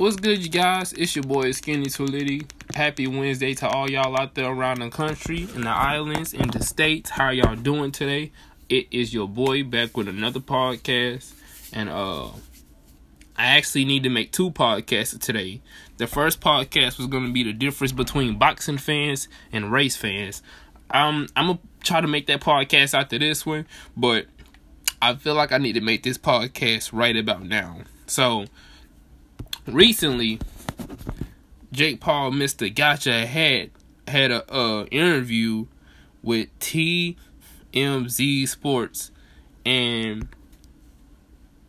[0.00, 0.94] What's good, you guys?
[0.94, 2.50] It's your boy Skinny Tulity.
[2.74, 6.64] Happy Wednesday to all y'all out there around the country, in the islands, in the
[6.64, 7.10] states.
[7.10, 8.32] How y'all doing today?
[8.70, 11.34] It is your boy back with another podcast,
[11.74, 12.28] and uh,
[13.36, 15.60] I actually need to make two podcasts today.
[15.98, 20.42] The first podcast was to be the difference between boxing fans and race fans.
[20.90, 24.24] Um, I'm gonna try to make that podcast after this one, but
[25.02, 27.80] I feel like I need to make this podcast right about now.
[28.06, 28.46] So
[29.72, 30.40] recently,
[31.72, 32.74] Jake Paul, Mr.
[32.74, 33.70] Gotcha, had
[34.08, 35.66] had a uh, interview
[36.22, 39.10] with TMZ Sports,
[39.64, 40.28] and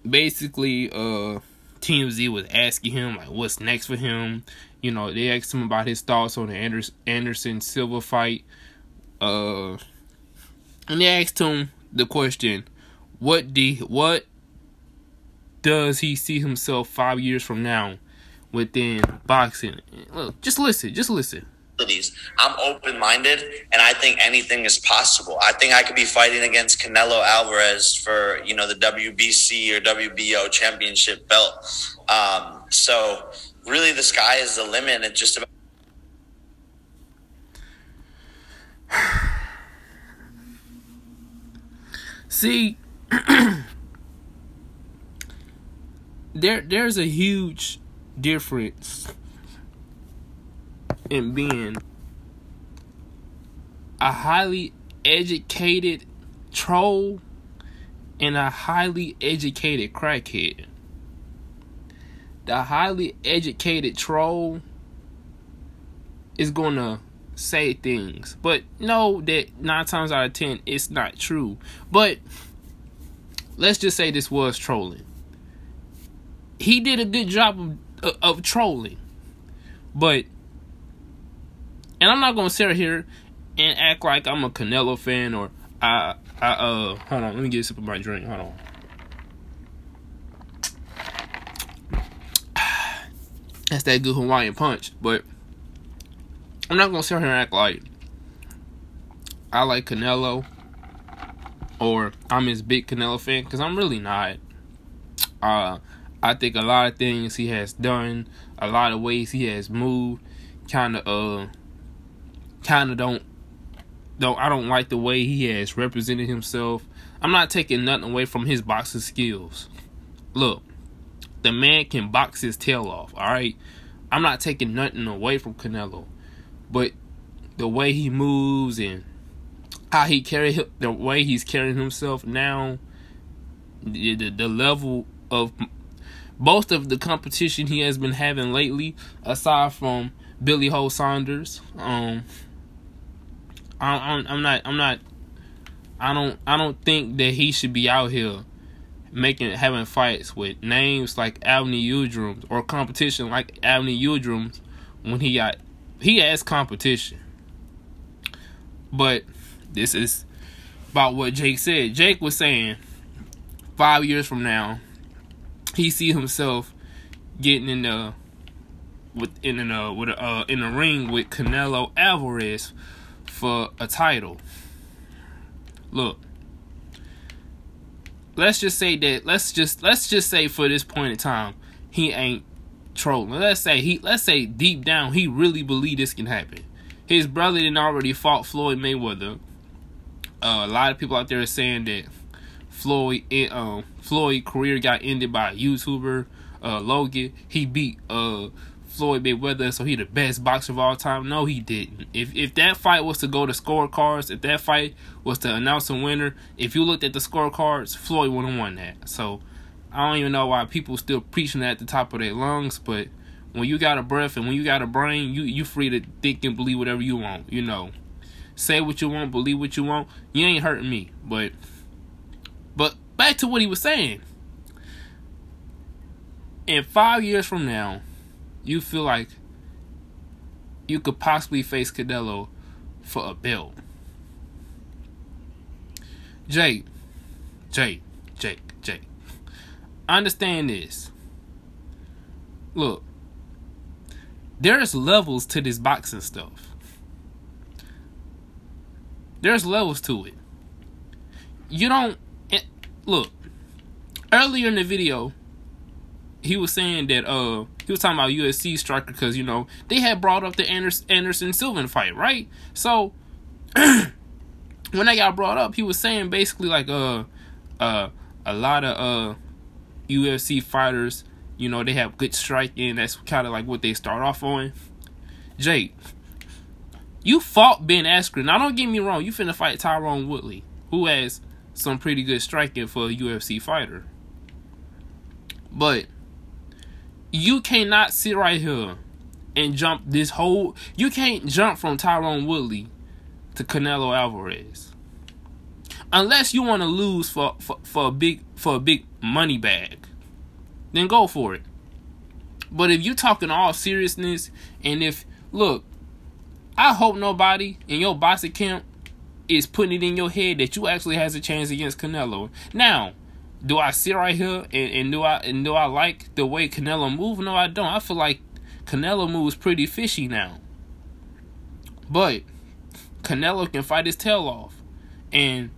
[0.08, 1.40] basically, uh,
[1.82, 4.44] TMZ was asking him like, what's next for him.
[4.82, 8.44] You know, they asked him about his thoughts on the Anderson, Anderson Silva fight.
[9.20, 9.78] Uh,
[10.88, 12.64] and they asked him the question,
[13.20, 14.26] what do what
[15.62, 17.98] does he see himself five years from now
[18.52, 19.80] within boxing?
[20.14, 21.46] Look, just listen, just listen.
[22.38, 25.40] I'm open minded and I think anything is possible.
[25.42, 29.82] I think I could be fighting against Canelo Alvarez for, you know, the WBC or
[29.82, 31.54] WBO championship belt.
[32.08, 33.32] Um, so
[33.66, 35.02] really the sky is the limit.
[35.04, 35.50] It's just about
[42.30, 42.78] See
[46.42, 47.80] there there's a huge
[48.20, 49.08] difference
[51.10, 51.76] in being
[54.00, 54.74] a highly
[55.06, 56.06] educated
[56.52, 57.22] troll
[58.20, 60.66] and a highly educated crackhead.
[62.46, 64.62] The highly educated troll
[66.38, 67.02] is gonna
[67.36, 71.58] say things, but know that nine times out of ten it's not true.
[71.92, 72.18] But
[73.58, 75.06] let's just say this was trolling
[76.62, 78.98] he did a good job of, of trolling.
[79.96, 80.26] But,
[82.00, 83.08] and I'm not gonna sit here
[83.58, 85.50] and act like I'm a Canelo fan or
[85.82, 88.28] I, I uh, hold on, let me get a sip of my drink.
[88.28, 88.54] Hold on.
[93.70, 95.24] That's that good Hawaiian punch, but
[96.70, 97.82] I'm not gonna sit here and act like
[99.52, 100.46] I like Canelo
[101.80, 104.38] or I'm his big Canelo fan because I'm really not.
[105.42, 105.80] Uh,
[106.24, 108.28] I think a lot of things he has done,
[108.60, 110.24] a lot of ways he has moved,
[110.70, 111.48] kind of uh,
[112.64, 113.24] kind of don't
[114.20, 116.86] don't I don't like the way he has represented himself.
[117.22, 119.70] I'm not taking nothing away from his boxing skills.
[120.34, 120.64] Look,
[121.42, 123.14] the man can box his tail off.
[123.16, 123.56] All right,
[124.12, 126.06] I'm not taking nothing away from Canelo,
[126.70, 126.92] but
[127.58, 129.04] the way he moves and
[129.92, 132.78] how he carry the way he's carrying himself now,
[133.84, 135.52] the, the, the level of
[136.42, 140.12] most of the competition he has been having lately, aside from
[140.44, 142.24] Billy Ho Saunders, um,
[143.80, 145.00] I, am not, I'm not,
[146.00, 148.44] I don't, I don't think that he should be out here
[149.12, 154.58] making having fights with names like Avni Udrum or competition like Avni Udrum
[155.04, 155.58] when he got
[156.00, 157.20] he has competition.
[158.92, 159.24] But
[159.72, 160.26] this is
[160.92, 161.94] about what Jake said.
[161.94, 162.78] Jake was saying
[163.78, 164.80] five years from now,
[165.76, 166.74] he see himself
[167.40, 168.14] getting in the
[169.14, 172.74] with in a with a, uh, in a ring with Canelo Alvarez
[173.26, 174.38] for a title.
[175.92, 176.20] Look,
[178.36, 181.56] let's just say that let's just let's just say for this point in time
[181.90, 182.44] he ain't
[182.96, 183.32] trolling.
[183.32, 186.66] Let's say he let's say deep down he really believe this can happen.
[187.06, 189.40] His brother didn't already fought Floyd Mayweather.
[190.42, 192.06] Uh, a lot of people out there are saying that
[192.82, 196.26] Floyd um Floyd career got ended by a YouTuber,
[196.64, 197.34] uh Logan.
[197.48, 198.48] He beat uh
[198.88, 201.30] Floyd Mayweather, so he the best boxer of all time.
[201.30, 202.08] No, he didn't.
[202.12, 205.90] If if that fight was to go to scorecards, if that fight was to announce
[205.92, 209.08] a winner, if you looked at the scorecards, Floyd would have won that.
[209.08, 209.42] So
[209.92, 212.80] I don't even know why people still preaching that at the top of their lungs,
[212.80, 213.10] but
[213.54, 216.02] when you got a breath and when you got a brain, you you free to
[216.22, 217.52] think and believe whatever you want.
[217.54, 217.92] You know,
[218.56, 220.08] say what you want, believe what you want.
[220.34, 221.52] You ain't hurting me, but
[222.76, 224.22] but back to what he was saying.
[226.68, 228.02] In five years from now,
[228.64, 229.30] you feel like
[230.88, 232.48] you could possibly face Canelo
[233.02, 233.74] for a belt.
[236.48, 236.86] Jake,
[237.72, 238.02] Jake,
[238.38, 239.04] Jake, Jake.
[240.08, 241.12] Understand this.
[242.74, 243.04] Look,
[244.60, 246.52] there's levels to this boxing stuff.
[249.42, 250.36] There's levels to it.
[251.70, 252.18] You don't
[253.06, 253.32] look,
[254.32, 255.34] earlier in the video,
[256.42, 260.00] he was saying that uh he was talking about UFC striker because you know they
[260.00, 262.48] had brought up the Anderson, Anderson Silva fight, right?
[262.74, 263.14] So
[263.76, 267.26] when they got brought up, he was saying basically like uh
[267.80, 268.10] uh
[268.46, 269.36] a lot of uh
[270.10, 271.24] UFC fighters,
[271.58, 272.96] you know, they have good striking.
[272.96, 274.74] That's kind of like what they start off on.
[275.58, 275.96] Jake,
[277.24, 278.46] you fought Ben Askren.
[278.46, 281.40] Now don't get me wrong, you finna fight Tyrone Woodley, who has
[281.74, 284.06] some pretty good striking for a UFC fighter.
[285.72, 286.06] But
[287.32, 288.96] you cannot sit right here
[289.56, 290.76] and jump this whole.
[290.96, 292.88] You can't jump from Tyrone Woodley
[293.56, 294.92] to Canelo Alvarez,
[296.12, 300.08] unless you want to lose for, for for a big for a big money bag.
[300.94, 301.62] Then go for it.
[302.70, 304.52] But if you talking all seriousness,
[304.84, 305.84] and if look,
[306.78, 308.84] I hope nobody in your boxing camp
[309.52, 312.50] is putting it in your head that you actually has a chance against Canelo.
[312.74, 313.14] Now,
[313.66, 316.68] do I sit right here and, and do I and do I like the way
[316.68, 317.40] Canelo move?
[317.40, 317.86] No, I don't.
[317.86, 318.42] I feel like
[318.86, 320.60] Canelo moves pretty fishy now.
[322.10, 322.42] But
[323.24, 324.74] Canelo can fight his tail off,
[325.32, 325.70] and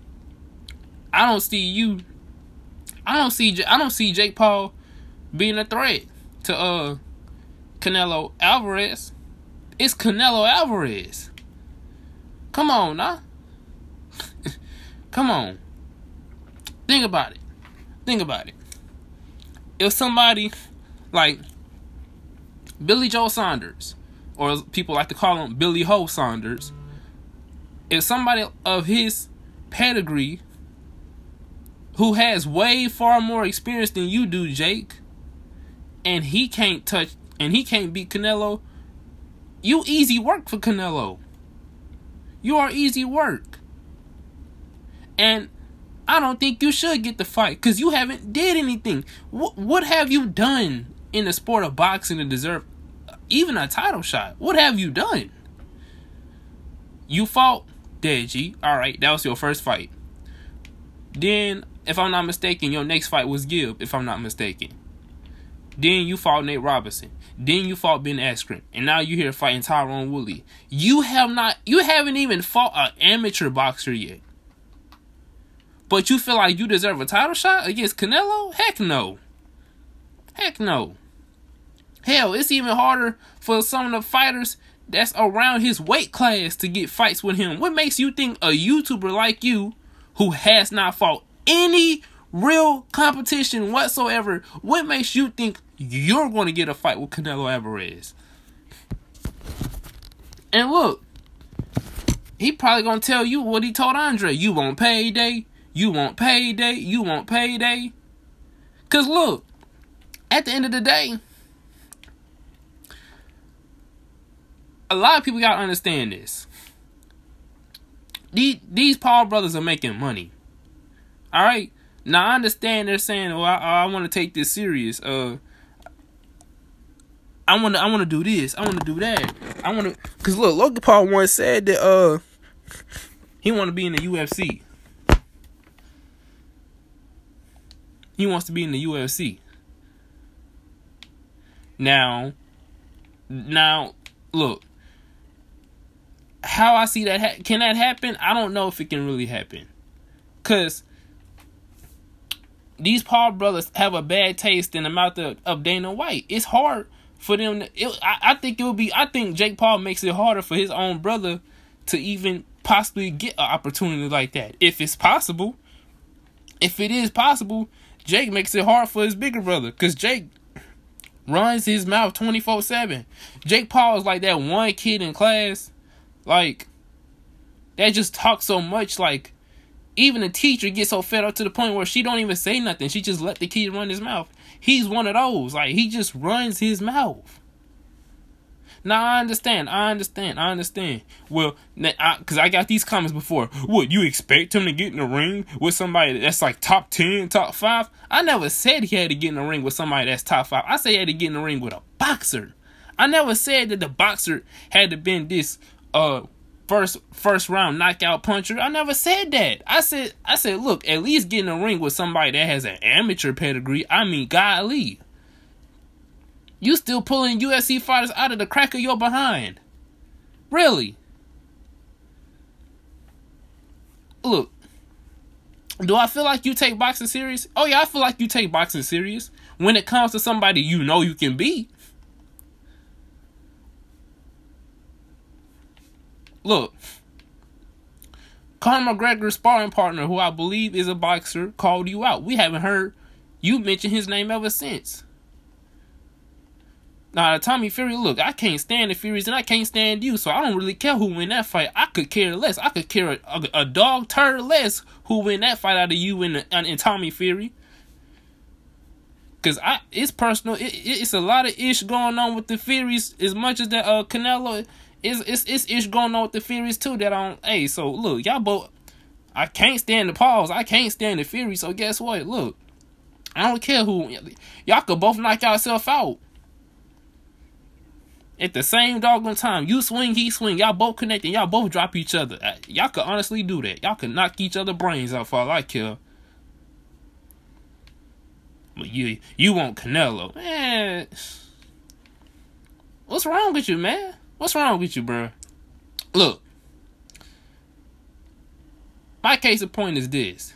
[1.12, 2.00] I don't see you.
[3.06, 3.64] I don't see.
[3.66, 4.74] I don't see Jake Paul
[5.36, 6.04] being a threat
[6.44, 6.98] to uh
[7.80, 9.12] Canelo Alvarez.
[9.78, 11.32] It's Canelo Alvarez.
[12.54, 13.22] Come on, now.
[15.14, 15.60] Come on.
[16.88, 17.40] Think about it.
[18.04, 18.56] Think about it.
[19.78, 20.52] If somebody
[21.12, 21.40] like
[22.84, 23.94] Billy Joe Saunders,
[24.36, 26.74] or people like to call him Billy Ho Saunders,
[27.92, 29.30] if somebody of his
[29.70, 30.42] pedigree
[31.98, 34.96] who has way far more experience than you do, Jake,
[36.04, 37.10] and he can't touch
[37.40, 38.62] and he can't beat Canelo,
[39.62, 41.20] you easy work for Canelo.
[42.42, 43.60] You are easy work.
[45.18, 45.50] And
[46.08, 49.06] I don't think you should get the fight because you haven't did anything.
[49.32, 52.64] What what have you done in the sport of boxing to deserve
[53.08, 54.36] uh, even a title shot?
[54.40, 55.32] What have you done?
[57.08, 57.66] You fought
[58.02, 58.56] Deji.
[58.64, 59.90] All right, that was your first fight.
[61.14, 63.82] Then, if I'm not mistaken, your next fight was Gib.
[63.82, 64.70] If I'm not mistaken.
[65.78, 67.12] Then you fought Nate Robinson.
[67.38, 70.44] Then you fought Ben Askren, and now you're here fighting Tyrone Woodley.
[70.70, 74.20] You have not, you haven't even fought an amateur boxer yet.
[75.90, 78.54] But you feel like you deserve a title shot against Canelo?
[78.54, 79.20] Heck no.
[80.34, 80.96] Heck no.
[82.04, 84.58] Hell, it's even harder for some of the fighters
[84.90, 87.60] that's around his weight class to get fights with him.
[87.60, 89.74] What makes you think a YouTuber like you,
[90.16, 96.52] who has not fought any real competition whatsoever, what makes you think you're going to
[96.52, 98.14] get a fight with Canelo Alvarez?
[100.52, 101.04] And look,
[102.38, 104.34] he probably going to tell you what he told Andre.
[104.34, 107.92] You want payday, you want payday, you want payday.
[108.84, 109.46] Because look,
[110.30, 111.18] at the end of the day,
[114.90, 116.48] a lot of people got to understand this.
[118.32, 120.32] These, these Paul brothers are making money.
[121.32, 121.72] All right?
[122.06, 125.00] Now I understand they're saying, "Well, I, I want to take this serious.
[125.02, 125.38] Uh,
[127.48, 128.56] I want to, I want to do this.
[128.56, 129.34] I want to do that.
[129.64, 132.20] I want to." Cause look, Logan Paul once said that uh,
[133.40, 134.62] he want to be in the UFC.
[138.24, 139.40] He wants to be in the UFC.
[141.78, 142.32] Now,
[143.28, 143.96] now,
[144.32, 144.64] look.
[146.42, 148.16] How I see that ha- can that happen?
[148.22, 149.68] I don't know if it can really happen,
[150.44, 150.84] cause
[152.80, 156.24] these Paul brothers have a bad taste in the mouth of, of Dana White.
[156.30, 156.88] It's hard
[157.20, 157.60] for them.
[157.60, 158.94] To, it, I, I think it would be.
[158.94, 161.42] I think Jake Paul makes it harder for his own brother
[161.88, 165.58] to even possibly get an opportunity like that, if it's possible.
[166.62, 167.68] If it is possible,
[168.04, 170.28] Jake makes it hard for his bigger brother because Jake
[171.28, 173.06] runs his mouth 24 7.
[173.46, 175.72] Jake Paul is like that one kid in class,
[176.26, 176.68] like,
[177.78, 179.34] that just talks so much, like,
[179.96, 182.60] even the teacher gets so fed up to the point where she don't even say
[182.60, 182.90] nothing.
[182.90, 184.30] She just let the kid run his mouth.
[184.60, 185.54] He's one of those.
[185.54, 187.40] Like he just runs his mouth.
[188.84, 189.70] Now I understand.
[189.70, 190.40] I understand.
[190.40, 191.02] I understand.
[191.30, 193.48] Well, because I, I, got these comments before.
[193.66, 197.30] What you expect him to get in the ring with somebody that's like top ten,
[197.30, 197.90] top five?
[198.12, 200.66] I never said he had to get in the ring with somebody that's top five.
[200.68, 202.54] I said he had to get in the ring with a boxer.
[202.98, 205.58] I never said that the boxer had to been this
[205.94, 206.22] uh
[206.68, 208.60] first first round knockout puncher.
[208.60, 209.62] I never said that.
[209.66, 212.66] I said I said look, at least get in the ring with somebody that has
[212.66, 213.86] an amateur pedigree.
[213.90, 215.00] I mean, golly.
[216.64, 219.60] You still pulling UFC fighters out of the crack of your behind.
[220.50, 220.96] Really?
[224.24, 224.50] Look,
[225.82, 227.50] do I feel like you take boxing serious?
[227.58, 229.30] Oh yeah, I feel like you take boxing serious.
[229.58, 231.70] when it comes to somebody you know you can beat.
[236.46, 236.74] Look,
[238.62, 242.24] Conor McGregor's sparring partner, who I believe is a boxer, called you out.
[242.24, 242.94] We haven't heard
[243.42, 245.04] you mention his name ever since.
[247.16, 250.32] Now, Tommy Fury, look, I can't stand the Furies and I can't stand you, so
[250.32, 251.70] I don't really care who win that fight.
[251.76, 252.58] I could care less.
[252.58, 255.98] I could care a, a, a dog turd less who win that fight out of
[255.98, 257.54] you and, and, and Tommy Fury.
[259.44, 260.56] Cause I, it's personal.
[260.56, 263.14] It, it, it's a lot of ish going on with the Furies.
[263.20, 264.66] As much as that uh Canelo,
[265.04, 266.96] it's it's it's ish going on with the Furies too.
[266.96, 267.46] That I don't.
[267.46, 268.70] Hey, so look, y'all both.
[269.36, 270.50] I can't stand the Pauls.
[270.50, 271.58] I can't stand the Fury.
[271.58, 272.26] So guess what?
[272.26, 272.56] Look,
[273.36, 274.16] I don't care who.
[274.66, 276.20] Y'all could both knock yourself out.
[278.40, 280.58] At the same doggone time, you swing, he swing.
[280.58, 282.40] Y'all both connect, and y'all both drop each other.
[282.68, 283.84] Y'all could honestly do that.
[283.84, 285.98] Y'all could knock each other brains out for all I care.
[288.76, 291.08] But you, you want Canelo, man?
[293.06, 294.16] What's wrong with you, man?
[294.40, 295.30] What's wrong with you, bro?
[296.14, 296.42] Look,
[299.24, 300.54] my case of point is this.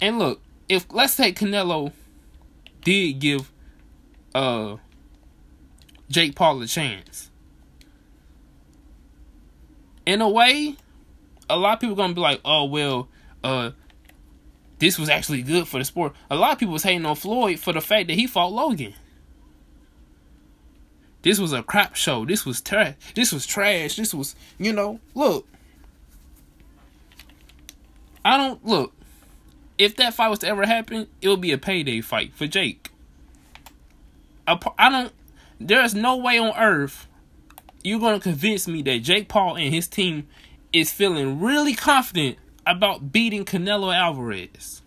[0.00, 1.92] And look, if let's say Canelo
[2.82, 3.50] did give
[4.34, 4.76] uh
[6.10, 7.30] Jake Paul a chance.
[10.06, 10.76] In a way,
[11.50, 13.08] a lot of people gonna be like, "Oh well,
[13.44, 13.72] uh,
[14.78, 17.58] this was actually good for the sport." A lot of people was hating on Floyd
[17.58, 18.94] for the fact that he fought Logan.
[21.22, 22.24] This was a crap show.
[22.24, 22.94] This was trash.
[23.14, 23.96] This was trash.
[23.96, 25.46] This was, you know, look.
[28.24, 28.94] I don't look.
[29.76, 32.90] If that fight was to ever happen, it would be a payday fight for Jake.
[34.46, 35.12] I don't
[35.60, 37.08] there's no way on earth
[37.82, 40.26] you're going to convince me that Jake Paul and his team
[40.72, 42.36] is feeling really confident
[42.66, 44.82] about beating Canelo Alvarez.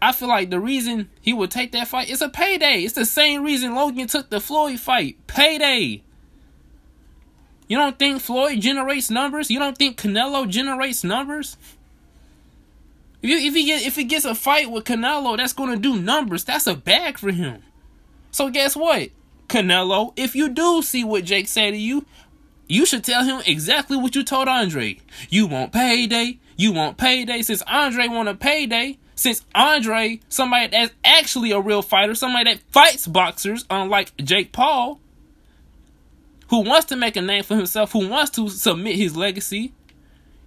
[0.00, 2.82] I feel like the reason he would take that fight is a payday.
[2.82, 5.16] It's the same reason Logan took the Floyd fight.
[5.28, 6.02] Payday.
[7.68, 9.50] You don't think Floyd generates numbers?
[9.50, 11.56] You don't think Canelo generates numbers?
[13.22, 15.96] If, you, if he get, if he gets a fight with Canelo, that's gonna do
[15.96, 16.44] numbers.
[16.44, 17.62] That's a bag for him.
[18.30, 19.10] So guess what,
[19.48, 20.12] Canelo?
[20.16, 22.04] If you do see what Jake said to you,
[22.68, 24.98] you should tell him exactly what you told Andre.
[25.28, 26.38] You want payday.
[26.56, 27.42] You want payday.
[27.42, 32.62] Since Andre want a payday, since Andre, somebody that's actually a real fighter, somebody that
[32.70, 35.00] fights boxers, unlike Jake Paul,
[36.48, 39.72] who wants to make a name for himself, who wants to submit his legacy,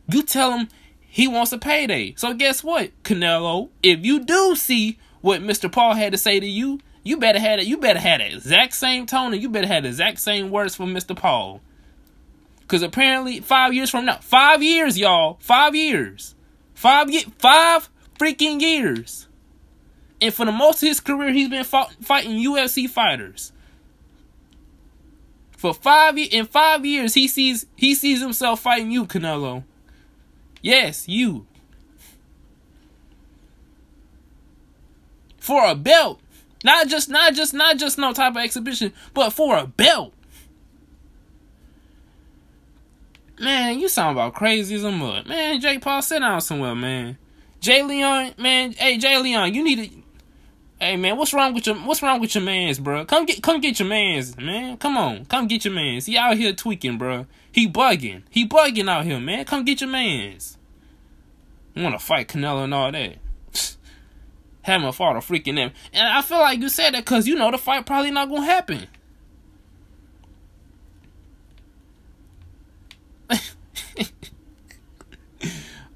[0.09, 0.67] you tell him
[1.15, 2.13] he wants a payday.
[2.17, 3.69] So guess what, Canelo?
[3.81, 5.71] If you do see what Mr.
[5.71, 7.67] Paul had to say to you, you better have it.
[7.67, 10.75] You better have the exact same tone, and you better have the exact same words
[10.75, 11.15] from Mr.
[11.15, 11.61] Paul.
[12.67, 16.35] Cause apparently, five years from now, five years, y'all, five years,
[16.73, 19.29] five five freaking years,
[20.19, 23.53] and for the most of his career, he's been fought, fighting UFC fighters.
[25.55, 29.63] For five in five years, he sees he sees himself fighting you, Canelo.
[30.65, 31.45] Yes, you.
[35.37, 36.19] For a belt.
[36.63, 40.11] Not just not just not just no type of exhibition, but for a belt.
[43.39, 45.27] Man, you sound about crazy as a mud.
[45.27, 47.19] Man, Jake Paul, sit down somewhere, man.
[47.59, 49.97] Jay Leon, man, hey Jay Leon, you need to
[50.79, 53.05] Hey man, what's wrong with your what's wrong with your man's, bro?
[53.05, 54.77] Come get come get your man's, man.
[54.77, 56.07] Come on, come get your man's.
[56.07, 57.27] He out here tweaking, bro.
[57.55, 58.23] He bugging.
[58.29, 59.45] He bugging out here, man.
[59.45, 60.57] Come get your man's.
[61.73, 63.15] Want to fight Canelo and all that.
[64.63, 65.71] Haven't fought a freaking them.
[65.93, 68.43] And I feel like you said that because you know the fight probably not gonna
[68.43, 68.87] happen.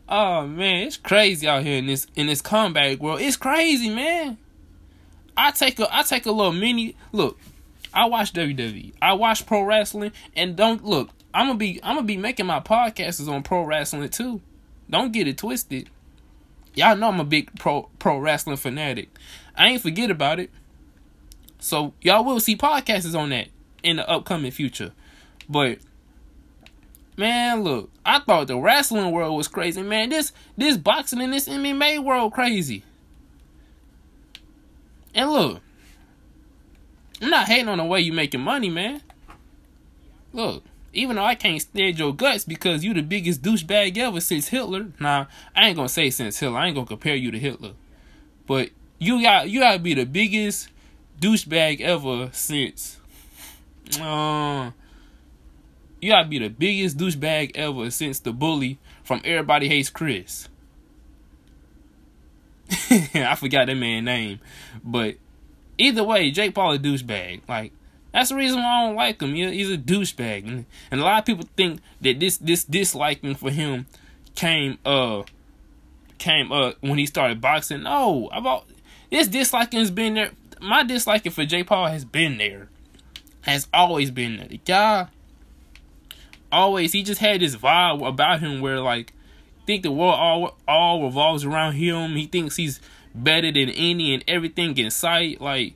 [0.07, 3.19] oh man, it's crazy out here in this in this comeback world.
[3.19, 4.37] It's crazy, man.
[5.35, 7.37] I take a I take a little mini look.
[7.93, 8.93] I watch WWE.
[9.01, 11.09] I watch pro wrestling and don't look.
[11.33, 14.41] I'm gonna be I'm gonna be making my podcasts on pro wrestling too.
[14.89, 15.89] Don't get it twisted.
[16.73, 19.09] Y'all know I'm a big pro pro wrestling fanatic.
[19.55, 20.49] I ain't forget about it.
[21.59, 23.49] So y'all will see podcasts on that
[23.83, 24.93] in the upcoming future.
[25.47, 25.79] But
[27.17, 29.81] man, look, I thought the wrestling world was crazy.
[29.83, 32.83] Man, this this boxing and this MMA world crazy.
[35.13, 35.61] And look,
[37.21, 39.01] I'm not hating on the way you making money, man.
[40.31, 44.47] Look, even though I can't stand your guts because you the biggest douchebag ever since
[44.47, 44.87] Hitler.
[44.99, 46.57] Nah, I ain't gonna say since Hitler.
[46.57, 47.73] I ain't gonna compare you to Hitler.
[48.47, 50.69] But you got you gotta be the biggest
[51.19, 52.97] douchebag ever since.
[53.99, 54.71] Uh,
[56.01, 60.49] you gotta be the biggest douchebag ever since the bully from Everybody Hates Chris.
[62.91, 64.39] I forgot that man's name,
[64.83, 65.15] but
[65.77, 67.41] either way, Jake Paul a douchebag.
[67.47, 67.71] Like
[68.11, 69.33] that's the reason why I don't like him.
[69.33, 73.85] He's a douchebag, and, a lot of people think that this this disliking for him
[74.35, 75.23] came uh
[76.17, 77.83] came uh when he started boxing.
[77.83, 78.65] No, about
[79.11, 80.31] this disliking has been there.
[80.61, 82.69] My disliking for Jake Paul has been there,
[83.41, 84.47] has always been there.
[84.47, 85.07] The guy
[86.51, 89.13] always he just had this vibe about him where like
[89.65, 92.15] think the world all all revolves around him.
[92.15, 92.81] He thinks he's
[93.13, 95.39] better than any and everything in sight.
[95.41, 95.75] Like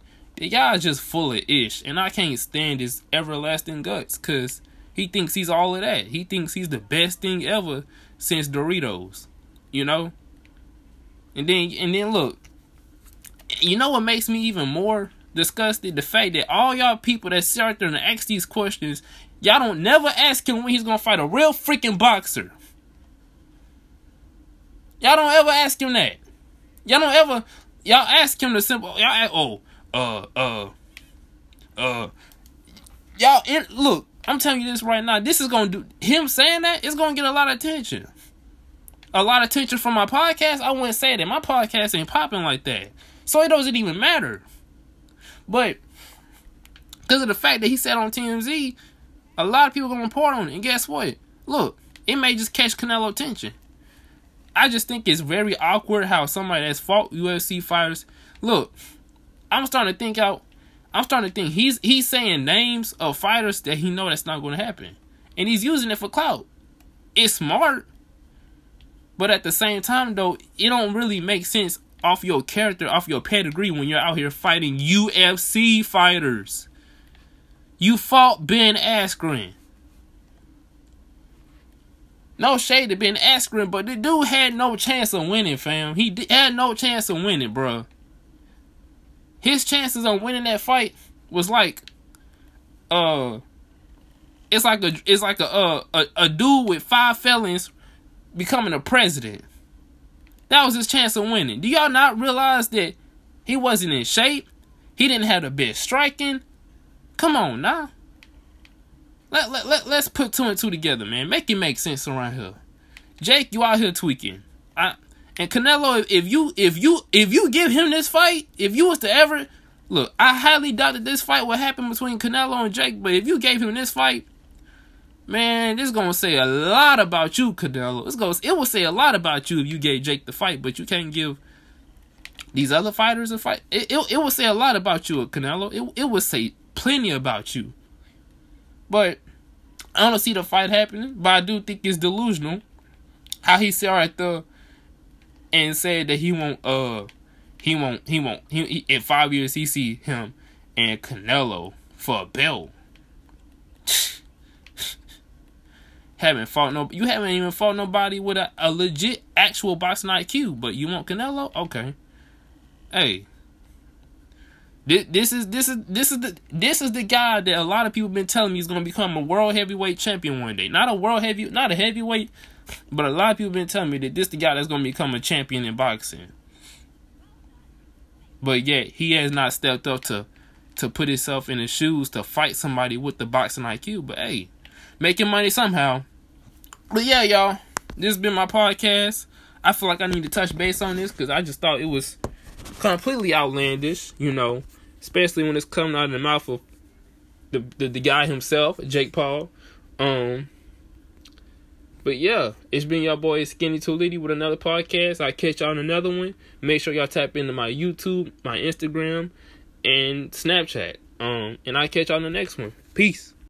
[0.50, 4.62] guy's just full of ish, and I can't stand his everlasting guts because
[4.94, 6.08] he thinks he's all of that.
[6.08, 7.84] He thinks he's the best thing ever
[8.18, 9.28] since Doritos,
[9.72, 10.12] you know.
[11.36, 12.38] And then and then look,
[13.60, 15.96] you know what makes me even more disgusted?
[15.96, 19.02] The fact that all y'all people that sit out there and ask these questions,
[19.40, 22.52] y'all don't never ask him when he's gonna fight a real freaking boxer.
[25.00, 26.18] Y'all don't ever ask him that.
[26.86, 27.44] Y'all don't ever
[27.84, 29.62] y'all ask him the simple y'all oh
[29.94, 30.70] uh uh
[31.78, 32.10] uh
[33.18, 35.20] y'all look i'm telling you this right now.
[35.20, 38.08] This is gonna do him saying that it's gonna get a lot of attention.
[39.14, 40.62] A lot of attention from my podcast.
[40.62, 41.26] I wouldn't say that.
[41.28, 42.90] My podcast ain't popping like that.
[43.26, 44.42] So it doesn't even matter.
[45.48, 45.78] But
[47.02, 48.76] because of the fact that he said on tmz
[49.38, 50.54] a lot of people gonna report on it.
[50.54, 51.16] And guess what?
[51.46, 53.54] Look it may just catch canelo attention.
[54.56, 58.06] I just think it's very awkward how somebody that's fought ufc fighters
[58.42, 58.74] look
[59.54, 60.42] I'm starting to think out.
[60.94, 64.42] I'm starting to think he's he's saying names of fighters that he know that's not
[64.42, 64.96] going to happen,
[65.38, 66.48] and he's using it for clout.
[67.16, 67.88] It's smart,
[69.16, 73.08] but at the same time though, it don't really make sense off your character, off
[73.08, 76.68] your pedigree when you're out here fighting UFC fighters.
[77.78, 79.54] You fought Ben Askren.
[82.40, 85.96] No shade to Ben Askren, but the dude had no chance of winning, fam.
[85.96, 87.86] He had no chance of winning, bro
[89.44, 90.96] his chances on winning that fight
[91.30, 91.82] was like
[92.90, 93.40] uh
[94.50, 97.72] it's like a it's like a uh, a, a dude with five felons
[98.36, 99.44] becoming a president.
[100.48, 101.60] That was his chance of winning.
[101.60, 102.94] Do y'all not realize that
[103.44, 104.48] he wasn't in shape?
[104.96, 106.42] He didn't have the best striking.
[107.18, 107.90] Come on now.
[109.30, 111.28] Let, let, let, let's put two and two together, man.
[111.28, 112.54] Make it make sense around here.
[113.20, 114.44] Jake, you out here tweaking.
[114.78, 114.96] I
[115.38, 119.00] and Canelo, if you if you if you give him this fight, if you was
[119.00, 119.48] to ever
[119.90, 123.02] look, I highly doubt that this fight would happen between Canelo and Jake.
[123.02, 124.28] But if you gave him this fight,
[125.26, 128.06] man, this is gonna say a lot about you, Canelo.
[128.06, 130.62] It's going it will say a lot about you if you gave Jake the fight,
[130.62, 131.38] but you can't give
[132.54, 133.62] these other fighters a fight.
[133.72, 135.74] It it, it will say a lot about you, Canelo.
[135.74, 137.74] It it will say plenty about you.
[138.88, 139.18] But
[139.96, 141.16] I don't see the fight happening.
[141.18, 142.62] But I do think it's delusional
[143.42, 144.44] how he said right there
[145.54, 147.06] and said that he won't uh
[147.62, 150.34] he won't he won't he, he in five years he see him
[150.76, 152.72] and Canelo for a belt.
[156.18, 160.60] haven't fought no you haven't even fought nobody with a, a legit actual boxing IQ,
[160.60, 161.56] but you want Canelo?
[161.56, 161.94] Okay.
[162.92, 163.26] Hey.
[164.86, 167.86] This, this is this is this is the this is the guy that a lot
[167.86, 170.68] of people been telling me is gonna become a world heavyweight champion one day.
[170.68, 172.30] Not a world heavy not a heavyweight
[172.92, 175.14] but a lot of people been telling me that this the guy that's gonna become
[175.14, 176.28] a champion in boxing.
[178.42, 180.26] But yet he has not stepped up to
[180.76, 184.08] to put himself in his shoes to fight somebody with the boxing IQ.
[184.08, 184.50] But hey,
[185.00, 186.04] making money somehow.
[186.92, 187.60] But yeah, y'all,
[187.96, 189.26] this has been my podcast.
[189.64, 191.86] I feel like I need to touch base on this because I just thought it
[191.86, 192.18] was
[192.80, 194.64] completely outlandish, you know,
[195.02, 196.60] especially when it's coming out of the mouth of
[197.52, 199.50] the the, the guy himself, Jake Paul.
[200.00, 200.50] Um,
[202.04, 205.24] but yeah, it's been your boy Skinny Toledo with another podcast.
[205.24, 206.36] I'll catch y'all on another one.
[206.62, 209.32] Make sure y'all tap into my YouTube, my Instagram,
[209.86, 210.98] and Snapchat.
[211.20, 212.74] Um, and I'll catch y'all on the next one.
[212.94, 213.33] Peace.